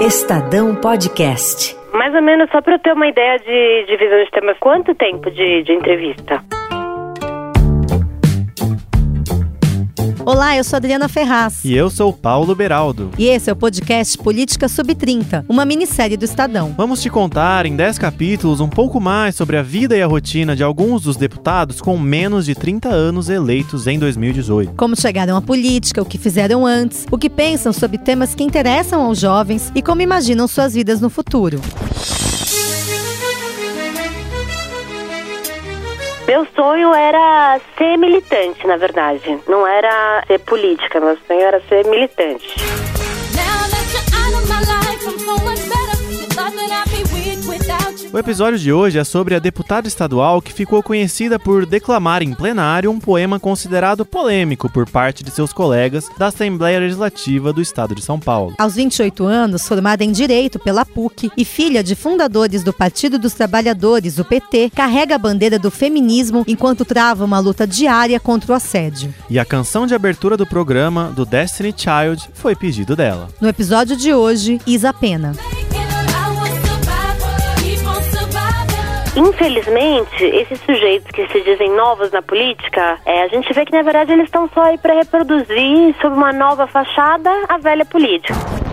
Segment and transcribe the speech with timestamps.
[0.00, 1.76] Estadão Podcast.
[1.92, 5.30] Mais ou menos, só para eu ter uma ideia de divisão de temas, quanto tempo
[5.30, 6.42] de, de entrevista?
[10.26, 11.64] Olá, eu sou Adriana Ferraz.
[11.64, 13.10] E eu sou Paulo Beraldo.
[13.18, 16.74] E esse é o podcast Política Sub-30, uma minissérie do Estadão.
[16.76, 20.54] Vamos te contar em 10 capítulos um pouco mais sobre a vida e a rotina
[20.54, 24.74] de alguns dos deputados com menos de 30 anos eleitos em 2018.
[24.76, 29.02] Como chegaram à política, o que fizeram antes, o que pensam sobre temas que interessam
[29.02, 31.60] aos jovens e como imaginam suas vidas no futuro.
[36.30, 39.40] Meu sonho era ser militante, na verdade.
[39.48, 42.79] Não era ser política, meu sonho era ser militante.
[48.12, 52.34] O episódio de hoje é sobre a deputada estadual que ficou conhecida por declamar em
[52.34, 57.94] plenário um poema considerado polêmico por parte de seus colegas da Assembleia Legislativa do Estado
[57.94, 58.56] de São Paulo.
[58.58, 63.32] Aos 28 anos, formada em Direito pela PUC e filha de fundadores do Partido dos
[63.32, 68.56] Trabalhadores, o PT, carrega a bandeira do feminismo enquanto trava uma luta diária contra o
[68.56, 69.14] assédio.
[69.30, 73.28] E a canção de abertura do programa, do Destiny Child, foi pedido dela.
[73.40, 75.32] No episódio de hoje, Isa Pena.
[79.16, 83.82] Infelizmente, esses sujeitos que se dizem novos na política, é, a gente vê que na
[83.82, 88.69] verdade eles estão só aí para reproduzir sob uma nova fachada a velha política.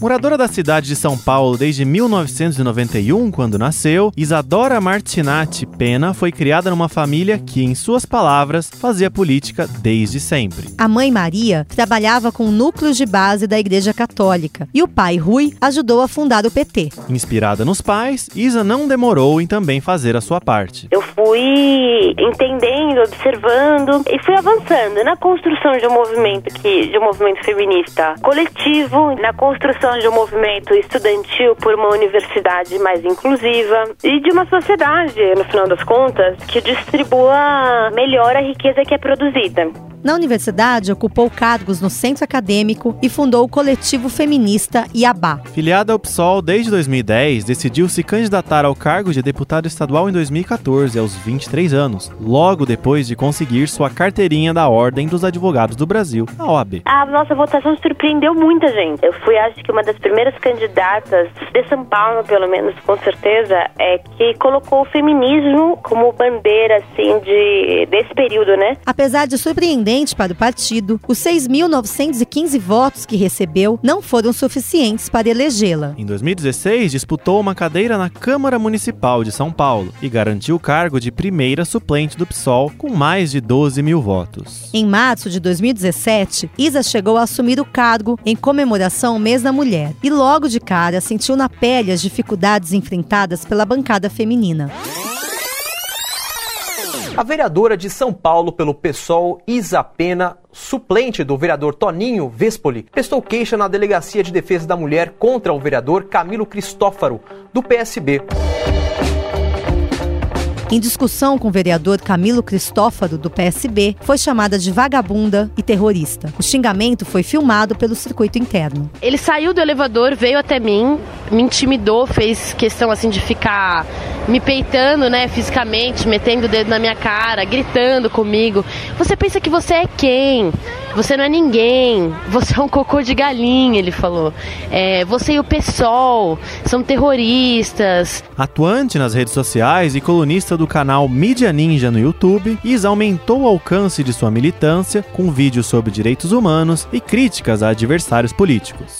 [0.00, 6.70] Moradora da cidade de São Paulo desde 1991, quando nasceu, Isadora Martinati Pena foi criada
[6.70, 10.68] numa família que, em suas palavras, fazia política desde sempre.
[10.78, 15.52] A mãe Maria trabalhava com núcleos de base da Igreja Católica e o pai Rui
[15.60, 16.90] ajudou a fundar o PT.
[17.08, 20.86] Inspirada nos pais, Isa não demorou em também fazer a sua parte.
[20.92, 27.02] Eu fui entendendo, observando e fui avançando na construção de um movimento que, de um
[27.02, 34.20] movimento feminista coletivo, na construção de um movimento estudantil por uma universidade mais inclusiva e
[34.20, 39.70] de uma sociedade, no final das contas, que distribua melhor a riqueza que é produzida.
[40.02, 45.40] Na universidade, ocupou cargos no centro acadêmico e fundou o coletivo feminista Iabá.
[45.52, 50.98] Filiada ao PSOL desde 2010, decidiu se candidatar ao cargo de deputado estadual em 2014,
[50.98, 56.26] aos 23 anos, logo depois de conseguir sua carteirinha da Ordem dos Advogados do Brasil,
[56.38, 56.82] a OAB.
[56.84, 59.04] A nossa votação surpreendeu muita gente.
[59.04, 63.68] Eu fui, acho que, uma das primeiras candidatas de São Paulo, pelo menos, com certeza,
[63.78, 68.76] é que colocou o feminismo como bandeira, assim, de, desse período, né?
[68.86, 69.36] Apesar de
[70.14, 75.94] para o partido, os 6.915 votos que recebeu não foram suficientes para elegê-la.
[75.96, 81.00] Em 2016, disputou uma cadeira na Câmara Municipal de São Paulo e garantiu o cargo
[81.00, 84.68] de primeira suplente do PSOL com mais de 12 mil votos.
[84.74, 89.52] Em março de 2017, Isa chegou a assumir o cargo em comemoração ao mês da
[89.52, 94.70] mulher e logo de cara sentiu na pele as dificuldades enfrentadas pela bancada feminina.
[97.16, 103.20] A vereadora de São Paulo pelo PSOL, Isa Pena, suplente do vereador Toninho Vespoli, prestou
[103.20, 107.20] queixa na Delegacia de Defesa da Mulher contra o vereador Camilo Cristófaro,
[107.52, 108.22] do PSB.
[110.70, 116.30] Em discussão com o vereador Camilo Cristófaro, do PSB, foi chamada de vagabunda e terrorista.
[116.38, 118.90] O xingamento foi filmado pelo circuito interno.
[119.00, 120.98] Ele saiu do elevador, veio até mim,
[121.32, 123.86] me intimidou, fez questão assim de ficar
[124.28, 128.62] me peitando, né, fisicamente, metendo o dedo na minha cara, gritando comigo.
[128.98, 130.52] Você pensa que você é quem?
[130.98, 132.12] Você não é ninguém.
[132.28, 134.34] Você é um cocô de galinha, ele falou.
[134.68, 136.36] É, você e o PSOL
[136.66, 138.24] são terroristas.
[138.36, 143.46] Atuante nas redes sociais e colunista do canal Mídia Ninja no YouTube, Isa aumentou o
[143.46, 148.98] alcance de sua militância com vídeos sobre direitos humanos e críticas a adversários políticos.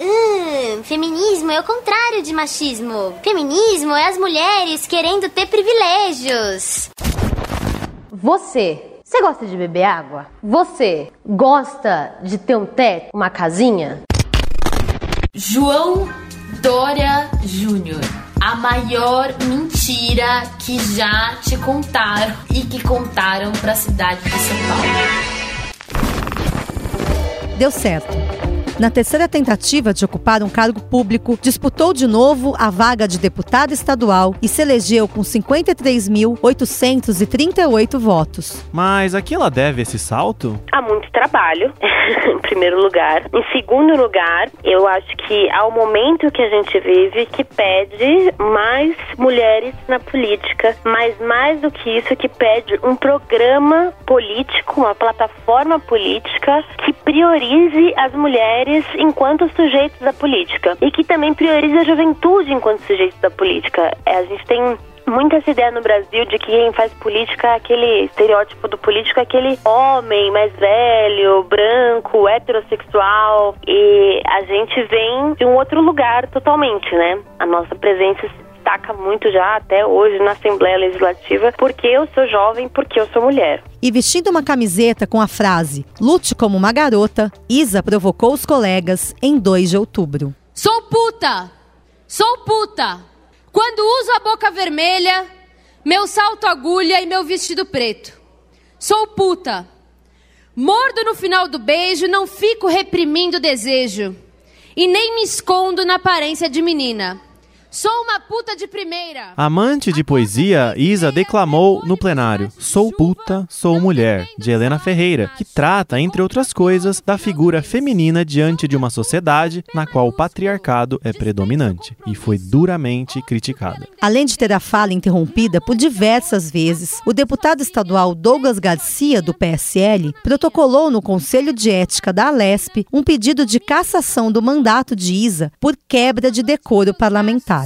[0.00, 3.12] Hum, feminismo é o contrário de machismo.
[3.22, 6.88] Feminismo é as mulheres querendo ter privilégios.
[8.10, 10.26] Você, você gosta de beber água?
[10.42, 14.02] Você gosta de ter um teto, uma casinha?
[15.32, 16.08] João
[16.60, 18.00] Dória Júnior.
[18.40, 24.56] A maior mentira que já te contaram e que contaram para a cidade de São
[24.68, 24.82] Paulo.
[27.58, 28.35] Deu certo.
[28.78, 33.72] Na terceira tentativa de ocupar um cargo público, disputou de novo a vaga de deputada
[33.72, 38.62] estadual e se elegeu com 53.838 votos.
[38.70, 40.60] Mas a que ela deve esse salto?
[40.70, 43.22] Há muito trabalho, em primeiro lugar.
[43.32, 48.30] Em segundo lugar, eu acho que há um momento que a gente vive que pede
[48.38, 54.94] mais mulheres na política, mas mais do que isso, que pede um programa político, uma
[54.94, 61.80] plataforma política que priorize as mulheres mulheres enquanto sujeitos da política e que também prioriza
[61.80, 63.96] a juventude enquanto sujeitos da política.
[64.04, 64.76] É, a gente tem
[65.06, 69.20] muita essa ideia no Brasil de que quem faz política é aquele estereótipo do político,
[69.20, 73.54] é aquele homem mais velho, branco, heterossexual.
[73.66, 77.20] E a gente vem de um outro lugar totalmente, né?
[77.38, 82.26] A nossa presença se destaca muito já até hoje na Assembleia Legislativa, porque eu sou
[82.26, 83.62] jovem, porque eu sou mulher.
[83.80, 89.14] E vestindo uma camiseta com a frase Lute como uma garota, Isa provocou os colegas
[89.22, 90.34] em 2 de outubro.
[90.52, 91.50] Sou puta!
[92.08, 93.00] Sou puta!
[93.52, 95.26] Quando uso a boca vermelha,
[95.84, 98.12] meu salto agulha e meu vestido preto.
[98.78, 99.66] Sou puta.
[100.54, 104.16] Mordo no final do beijo, não fico reprimindo o desejo.
[104.76, 107.20] E nem me escondo na aparência de menina.
[107.76, 109.34] Sou uma puta de primeira.
[109.36, 115.44] Amante de poesia, Isa declamou no plenário Sou puta, sou mulher, de Helena Ferreira, que
[115.44, 120.98] trata, entre outras coisas, da figura feminina diante de uma sociedade na qual o patriarcado
[121.04, 123.86] é predominante e foi duramente criticada.
[124.00, 129.34] Além de ter a fala interrompida por diversas vezes, o deputado estadual Douglas Garcia, do
[129.34, 135.12] PSL, protocolou no Conselho de Ética da Alesp um pedido de cassação do mandato de
[135.12, 137.65] Isa por quebra de decoro parlamentar.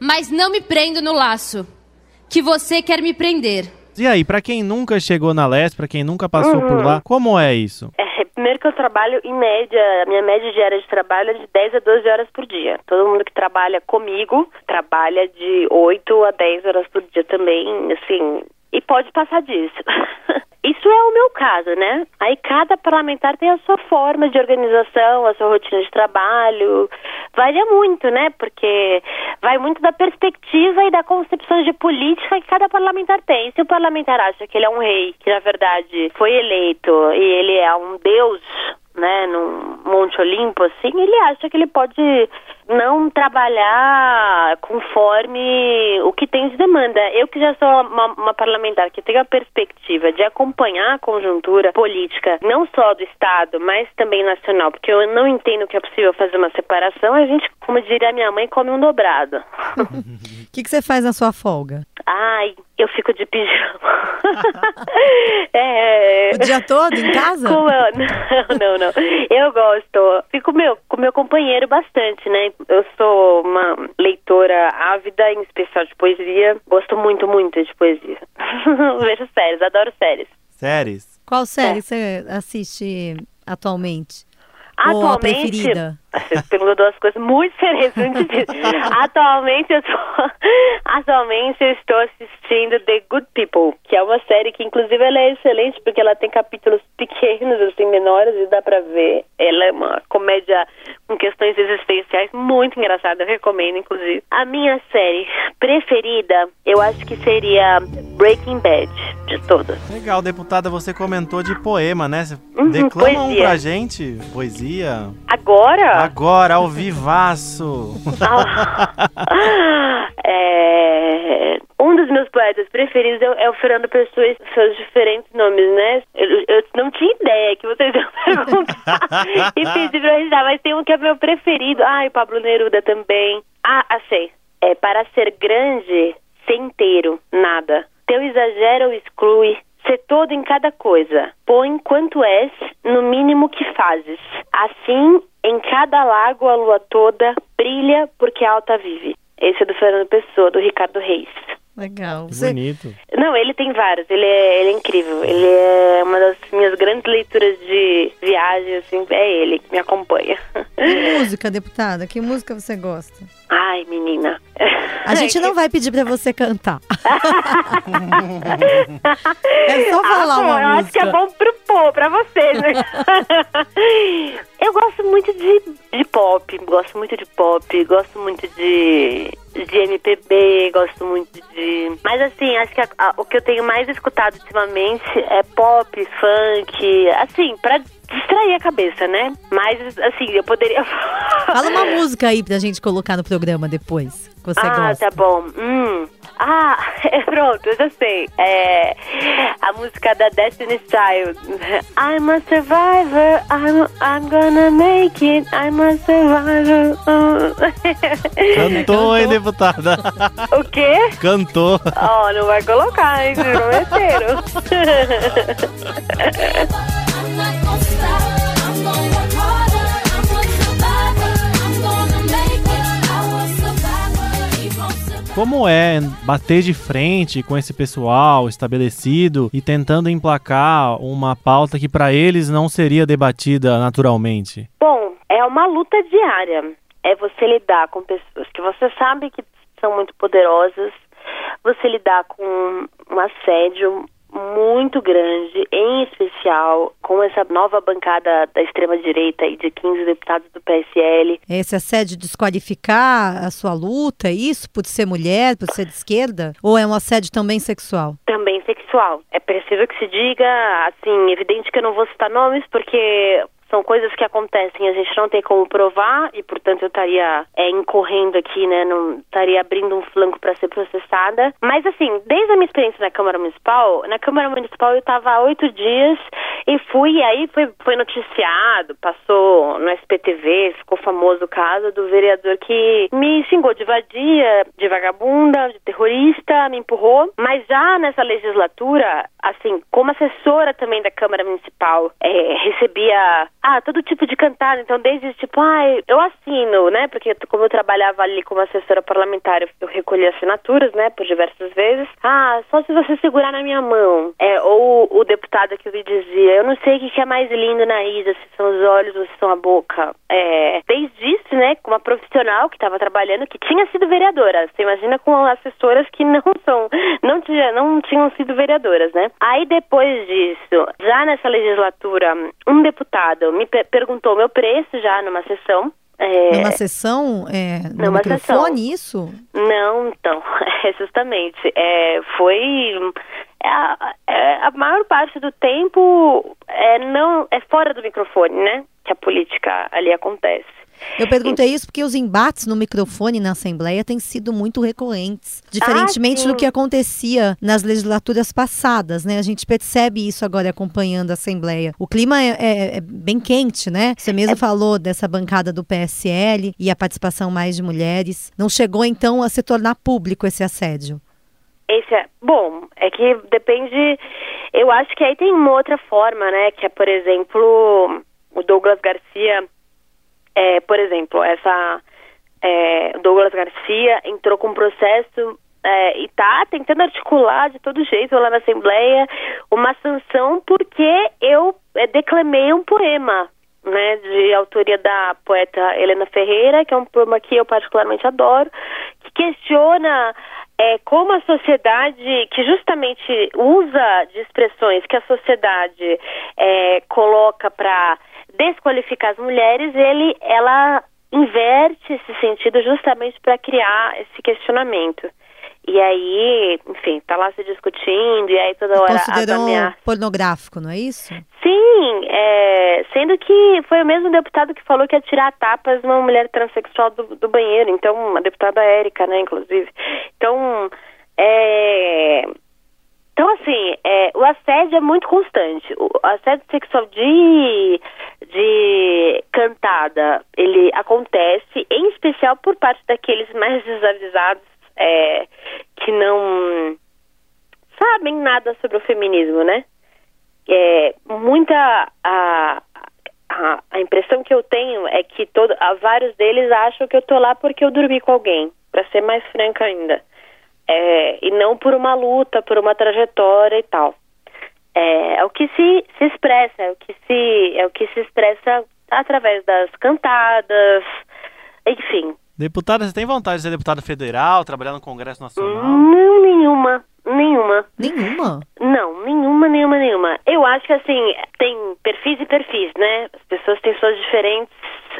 [0.00, 1.66] Mas não me prendo no laço
[2.28, 3.66] que você quer me prender.
[3.98, 7.38] E aí, pra quem nunca chegou na Leste, pra quem nunca passou por lá, como
[7.38, 7.90] é isso?
[7.96, 11.48] É, primeiro que eu trabalho em média, a minha média diária de trabalho é de
[11.52, 12.78] 10 a 12 horas por dia.
[12.86, 18.42] Todo mundo que trabalha comigo trabalha de 8 a 10 horas por dia também, assim,
[18.76, 19.74] e pode passar disso.
[20.62, 22.06] Isso é o meu caso, né?
[22.18, 26.90] Aí cada parlamentar tem a sua forma de organização, a sua rotina de trabalho.
[27.36, 28.30] Varia muito, né?
[28.36, 29.00] Porque
[29.40, 33.52] vai muito da perspectiva e da concepção de política que cada parlamentar tem.
[33.52, 37.22] Se o parlamentar acha que ele é um rei, que na verdade foi eleito e
[37.22, 38.40] ele é um deus,
[38.96, 42.28] né, num Monte Olimpo, assim, ele acha que ele pode
[42.68, 47.00] não trabalhar conforme o que tem de demanda.
[47.12, 51.72] Eu que já sou uma, uma, parlamentar que tenho a perspectiva de acompanhar a conjuntura
[51.72, 56.12] política, não só do Estado, mas também nacional, porque eu não entendo que é possível
[56.14, 59.42] fazer uma separação, a gente, como diria minha mãe, come um dobrado.
[60.46, 61.82] O que, que você faz na sua folga?
[62.06, 62.54] Ai,
[62.86, 63.80] eu fico de pijama.
[65.52, 66.30] é...
[66.34, 67.48] O dia todo em casa?
[67.48, 67.66] Com...
[67.66, 68.92] Não, não, não.
[69.30, 70.24] Eu gosto.
[70.30, 72.52] Fico meu, com meu companheiro bastante, né?
[72.68, 76.56] Eu sou uma leitora ávida, em especial de poesia.
[76.66, 78.18] Gosto muito, muito de poesia.
[79.00, 80.28] Vejo séries, adoro séries.
[80.50, 81.20] Séries?
[81.26, 81.82] Qual série é.
[81.82, 83.16] você assiste
[83.46, 84.24] atualmente?
[84.76, 85.62] Atualmente?
[86.12, 88.46] Você perguntou duas coisas muito diferentes.
[89.02, 89.92] atualmente, eu tô,
[90.84, 95.32] atualmente eu estou assistindo The Good People, que é uma série que inclusive ela é
[95.32, 99.24] excelente porque ela tem capítulos pequenos, assim, menores e dá pra ver.
[99.38, 100.66] Ela é uma comédia
[101.06, 104.22] com questões existenciais muito engraçada, eu recomendo inclusive.
[104.30, 105.26] A minha série
[105.58, 107.80] preferida, eu acho que seria
[108.16, 108.90] Breaking Bad,
[109.26, 109.78] de todas.
[109.90, 112.24] Legal, deputada, você comentou de poema, né?
[112.24, 113.22] Você uhum, declama poesia.
[113.22, 115.10] um pra gente, poesia.
[115.28, 115.96] Agora?
[115.98, 117.94] Agora, ao vivaço.
[120.24, 126.02] é, um dos meus poetas preferidos é, é o Fernando Pessoa seus diferentes nomes, né?
[126.76, 129.00] Não tinha ideia que vocês iam perguntar
[129.56, 131.82] e pedir pra registrar, mas tem um que é meu preferido.
[131.82, 133.42] Ai, Pablo Neruda também.
[133.64, 134.30] Ah, achei.
[134.60, 136.14] É para ser grande,
[136.44, 137.86] ser inteiro, nada.
[138.06, 139.56] Teu exagero exclui,
[139.86, 141.32] ser todo em cada coisa.
[141.46, 142.52] Põe quanto és,
[142.84, 144.20] no mínimo que fazes.
[144.52, 149.14] Assim, em cada lago a lua toda brilha porque alta vive.
[149.40, 151.28] Esse é do Fernando Pessoa, do Ricardo Reis.
[151.76, 152.28] Legal.
[152.28, 152.94] Que bonito.
[153.18, 154.08] Não, ele tem vários.
[154.08, 155.22] Ele é, ele é incrível.
[155.22, 159.06] Ele é uma das minhas grandes leituras de viagem, assim.
[159.10, 160.38] É ele que me acompanha.
[160.74, 162.06] Que música, deputada?
[162.06, 163.14] Que música você gosta?
[163.48, 164.40] Ai, menina.
[165.04, 166.80] A gente não vai pedir pra você cantar.
[169.68, 170.80] é só falar ah, uma eu música.
[170.80, 172.60] acho que é bom pro povo, pra vocês.
[172.60, 172.72] Né?
[174.60, 180.70] eu gosto muito de, de pop, gosto muito de pop, gosto muito de, de MPB,
[180.72, 181.92] gosto muito de...
[182.02, 186.08] Mas assim, acho que a, a, o que eu tenho mais escutado ultimamente é pop,
[186.20, 189.32] funk, assim, pra distrair a cabeça, né?
[189.50, 190.84] Mas, assim, eu poderia.
[191.46, 194.30] Fala uma música aí pra gente colocar no programa depois.
[194.42, 195.10] Que você ah, gosta.
[195.10, 195.44] tá bom.
[195.56, 196.06] Hum.
[196.38, 196.76] Ah,
[197.24, 198.28] pronto, eu já sei.
[198.38, 198.94] É
[199.62, 201.38] a música da Destiny Child.
[201.96, 206.96] I'm a survivor, I'm, I'm gonna make it, I'm a survivor.
[208.86, 209.96] Cantou, hein, deputada?
[210.58, 211.10] O quê?
[211.20, 211.80] Cantou.
[211.96, 213.34] Ó, oh, não vai colocar, hein?
[213.34, 214.42] Prometeram.
[225.36, 231.90] Como é bater de frente com esse pessoal estabelecido e tentando emplacar uma pauta que
[231.90, 234.66] para eles não seria debatida naturalmente?
[234.80, 236.74] Bom, é uma luta diária.
[237.04, 239.44] É você lidar com pessoas que você sabe que
[239.78, 240.90] são muito poderosas,
[241.62, 249.46] você lidar com um assédio, muito grande, em especial com essa nova bancada da extrema-direita
[249.46, 251.40] e de 15 deputados do PSL.
[251.48, 256.52] Esse assédio desqualificar a sua luta, isso, por ser mulher, por ser de esquerda?
[256.62, 258.14] Ou é um assédio também sexual?
[258.26, 259.22] Também sexual.
[259.30, 260.46] É preciso que se diga,
[260.88, 265.16] assim, evidente que eu não vou citar nomes, porque são coisas que acontecem, a gente
[265.16, 268.84] não tem como provar e, portanto, eu estaria é, incorrendo aqui, né?
[268.84, 271.54] Não estaria abrindo um flanco para ser processada.
[271.60, 275.40] Mas, assim, desde a minha experiência na Câmara Municipal, na Câmara Municipal eu estava há
[275.40, 276.18] oito dias
[276.66, 282.08] e fui, e aí foi, foi noticiado, passou no SPTV, ficou famoso o caso do
[282.08, 287.32] vereador que me xingou de vadia, de vagabunda, de terrorista, me empurrou.
[287.36, 294.00] Mas já nessa legislatura, assim, como assessora também da Câmara Municipal, é, recebia ah, todo
[294.00, 297.08] tipo de cantada, então desde tipo, ah, eu assino, né?
[297.08, 302.08] Porque como eu trabalhava ali como assessora parlamentar, eu recolhi assinaturas, né, por diversas vezes.
[302.22, 304.32] Ah, só se você segurar na minha mão.
[304.38, 307.84] É, ou o deputado que me dizia, eu não sei o que é mais lindo
[307.84, 310.14] na Isa, se são os olhos ou se são a boca.
[310.30, 314.68] É, desde isso, né, com uma profissional que estava trabalhando, que tinha sido vereadora.
[314.68, 316.88] Você imagina com assessoras que não são,
[317.22, 319.28] não, tinha, não tinham sido vereadoras, né?
[319.40, 322.32] Aí depois disso, já nessa legislatura,
[322.68, 325.92] um deputado me perguntou meu preço já numa sessão.
[326.18, 327.46] É, numa sessão?
[327.48, 328.94] É, no numa microfone, sessão.
[328.94, 329.34] isso?
[329.52, 330.42] Não, então,
[330.84, 331.72] é justamente.
[331.74, 333.12] É, foi.
[333.62, 338.84] É a, é, a maior parte do tempo é, não, é fora do microfone, né?
[339.04, 340.66] Que a política ali acontece.
[341.18, 346.44] Eu perguntei isso porque os embates no microfone na Assembleia têm sido muito recorrentes, diferentemente
[346.44, 349.38] ah, do que acontecia nas legislaturas passadas, né?
[349.38, 351.92] A gente percebe isso agora acompanhando a Assembleia.
[351.98, 354.14] O clima é, é, é bem quente, né?
[354.16, 354.56] Você mesmo é...
[354.56, 358.52] falou dessa bancada do PSL e a participação mais de mulheres.
[358.58, 361.20] Não chegou então a se tornar público esse assédio?
[361.88, 364.18] Esse é, bom, é que depende.
[364.72, 366.72] Eu acho que aí tem uma outra forma, né?
[366.72, 368.22] Que é, por exemplo,
[368.52, 369.64] o Douglas Garcia
[370.56, 372.00] é, por exemplo, essa
[372.62, 378.34] é, Douglas Garcia entrou com um processo é, e está tentando articular de todo jeito
[378.34, 379.28] lá na Assembleia
[379.70, 383.48] uma sanção porque eu é, declamei um poema,
[383.84, 388.70] né, de autoria da poeta Helena Ferreira, que é um poema que eu particularmente adoro,
[389.22, 390.34] que questiona
[390.78, 396.18] é, como a sociedade, que justamente usa de expressões que a sociedade
[396.56, 398.18] é, coloca para
[398.56, 405.28] desqualificar as mulheres, ele, ela inverte esse sentido justamente para criar esse questionamento.
[405.88, 410.00] E aí, enfim, tá lá se discutindo, e aí toda hora Considerou ameaças...
[410.04, 411.32] pornográfico, não é isso?
[411.62, 416.20] Sim, é, sendo que foi o mesmo deputado que falou que ia tirar tapas uma
[416.20, 419.88] mulher transexual do, do banheiro, então, a deputada Érica, né, inclusive.
[420.36, 420.90] Então,
[421.38, 422.48] é,
[423.36, 425.94] então, assim, é, o assédio é muito constante.
[425.98, 428.00] O assédio sexual de,
[428.52, 434.62] de cantada, ele acontece, em especial por parte daqueles mais desavisados
[434.96, 435.46] é,
[435.96, 436.96] que não
[437.98, 439.84] sabem nada sobre o feminismo, né?
[440.68, 442.82] É, muita a,
[443.48, 447.38] a, a impressão que eu tenho é que todo, vários deles acham que eu tô
[447.38, 450.22] lá porque eu dormi com alguém, para ser mais franca ainda
[450.88, 454.14] é, e não por uma luta, por uma trajetória e tal.
[454.96, 458.20] É, é, o que se, se expressa, é o que se, é o que se
[458.20, 461.04] expressa através das cantadas,
[461.86, 462.34] enfim.
[462.58, 465.84] Deputada, você tem vontade de ser deputada federal, trabalhar no Congresso Nacional?
[465.84, 467.04] Não, nenhuma.
[467.26, 467.84] Nenhuma.
[467.98, 468.60] Nenhuma?
[468.80, 470.38] Não, nenhuma, nenhuma, nenhuma.
[470.46, 473.28] Eu acho que assim, tem perfis e perfis, né?
[473.34, 474.72] As pessoas têm suas diferentes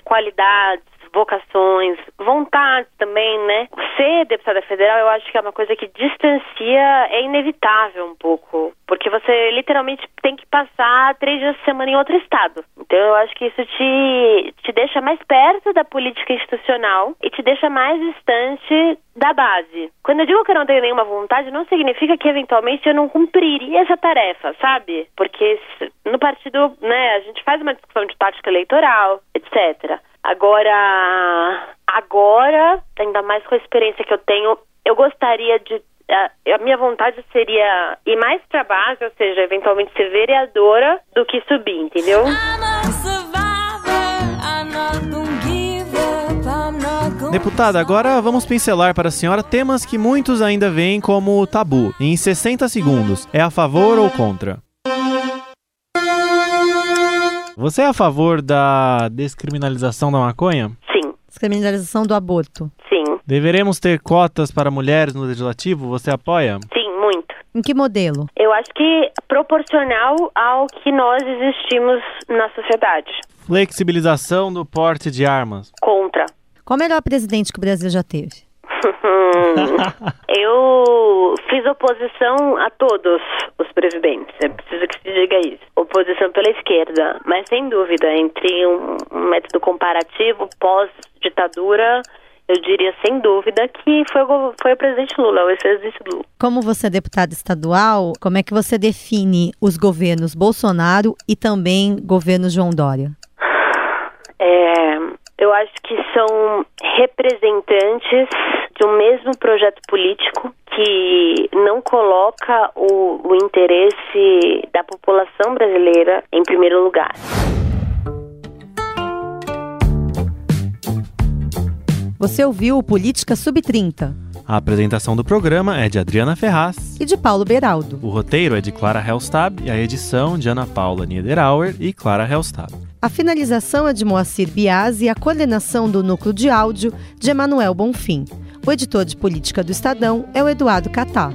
[0.05, 3.69] qualidades, vocações, vontades também, né?
[3.97, 8.73] Ser deputada federal, eu acho que é uma coisa que distancia, é inevitável um pouco,
[9.21, 12.65] você literalmente tem que passar três dias de semana em outro estado.
[12.79, 17.43] Então eu acho que isso te, te deixa mais perto da política institucional e te
[17.43, 19.91] deixa mais distante da base.
[20.03, 23.09] Quando eu digo que eu não tenho nenhuma vontade, não significa que eventualmente eu não
[23.09, 25.07] cumpriria essa tarefa, sabe?
[25.17, 25.59] Porque
[26.05, 29.99] no partido, né, a gente faz uma discussão de tática eleitoral, etc.
[30.23, 36.77] Agora, agora, ainda mais com a experiência que eu tenho, eu gostaria de a, minha
[36.77, 42.25] vontade seria ir mais para base, ou seja, eventualmente ser vereadora, do que subir, entendeu?
[47.31, 51.95] Deputada, agora vamos pincelar para a senhora temas que muitos ainda veem como tabu.
[52.01, 54.59] Em 60 segundos, é a favor ou contra?
[57.57, 60.71] Você é a favor da descriminalização da maconha?
[60.93, 61.15] Sim.
[61.27, 62.71] Descriminalização do aborto?
[63.27, 65.89] Deveremos ter cotas para mulheres no legislativo?
[65.89, 66.61] Você apoia?
[66.73, 67.35] Sim, muito.
[67.53, 68.27] Em que modelo?
[68.37, 73.11] Eu acho que proporcional ao que nós existimos na sociedade.
[73.45, 75.73] Flexibilização do porte de armas?
[75.83, 76.27] Contra.
[76.65, 78.47] Qual o melhor presidente que o Brasil já teve?
[80.29, 83.21] eu fiz oposição a todos
[83.59, 84.37] os presidentes.
[84.41, 85.65] É preciso que se diga isso.
[85.75, 92.03] Oposição pela esquerda, mas sem dúvida, entre um, um método comparativo pós-ditadura,
[92.49, 96.25] eu diria sem dúvida que foi, o, foi o presidente Lula, o ex-presidente Lula.
[96.41, 101.97] Como você é deputada estadual, como é que você define os governos Bolsonaro e também
[102.01, 103.11] governo João Dória?
[104.39, 104.99] É,
[105.39, 106.65] eu acho que são
[106.97, 108.29] representantes
[108.79, 116.43] de um mesmo projeto político que não coloca o, o interesse da população brasileira em
[116.43, 117.11] primeiro lugar.
[122.27, 124.13] Você ouviu o Política Sub-30.
[124.45, 128.01] A apresentação do programa é de Adriana Ferraz e de Paulo Beraldo.
[128.03, 132.29] O roteiro é de Clara Helstab e a edição de Ana Paula Niederauer e Clara
[132.29, 132.73] Helstab.
[133.01, 137.73] A finalização é de Moacir Biasi e a coordenação do núcleo de áudio de Emanuel
[137.73, 138.25] Bonfim.
[138.67, 141.33] O editor de política do Estadão é o Eduardo Catar.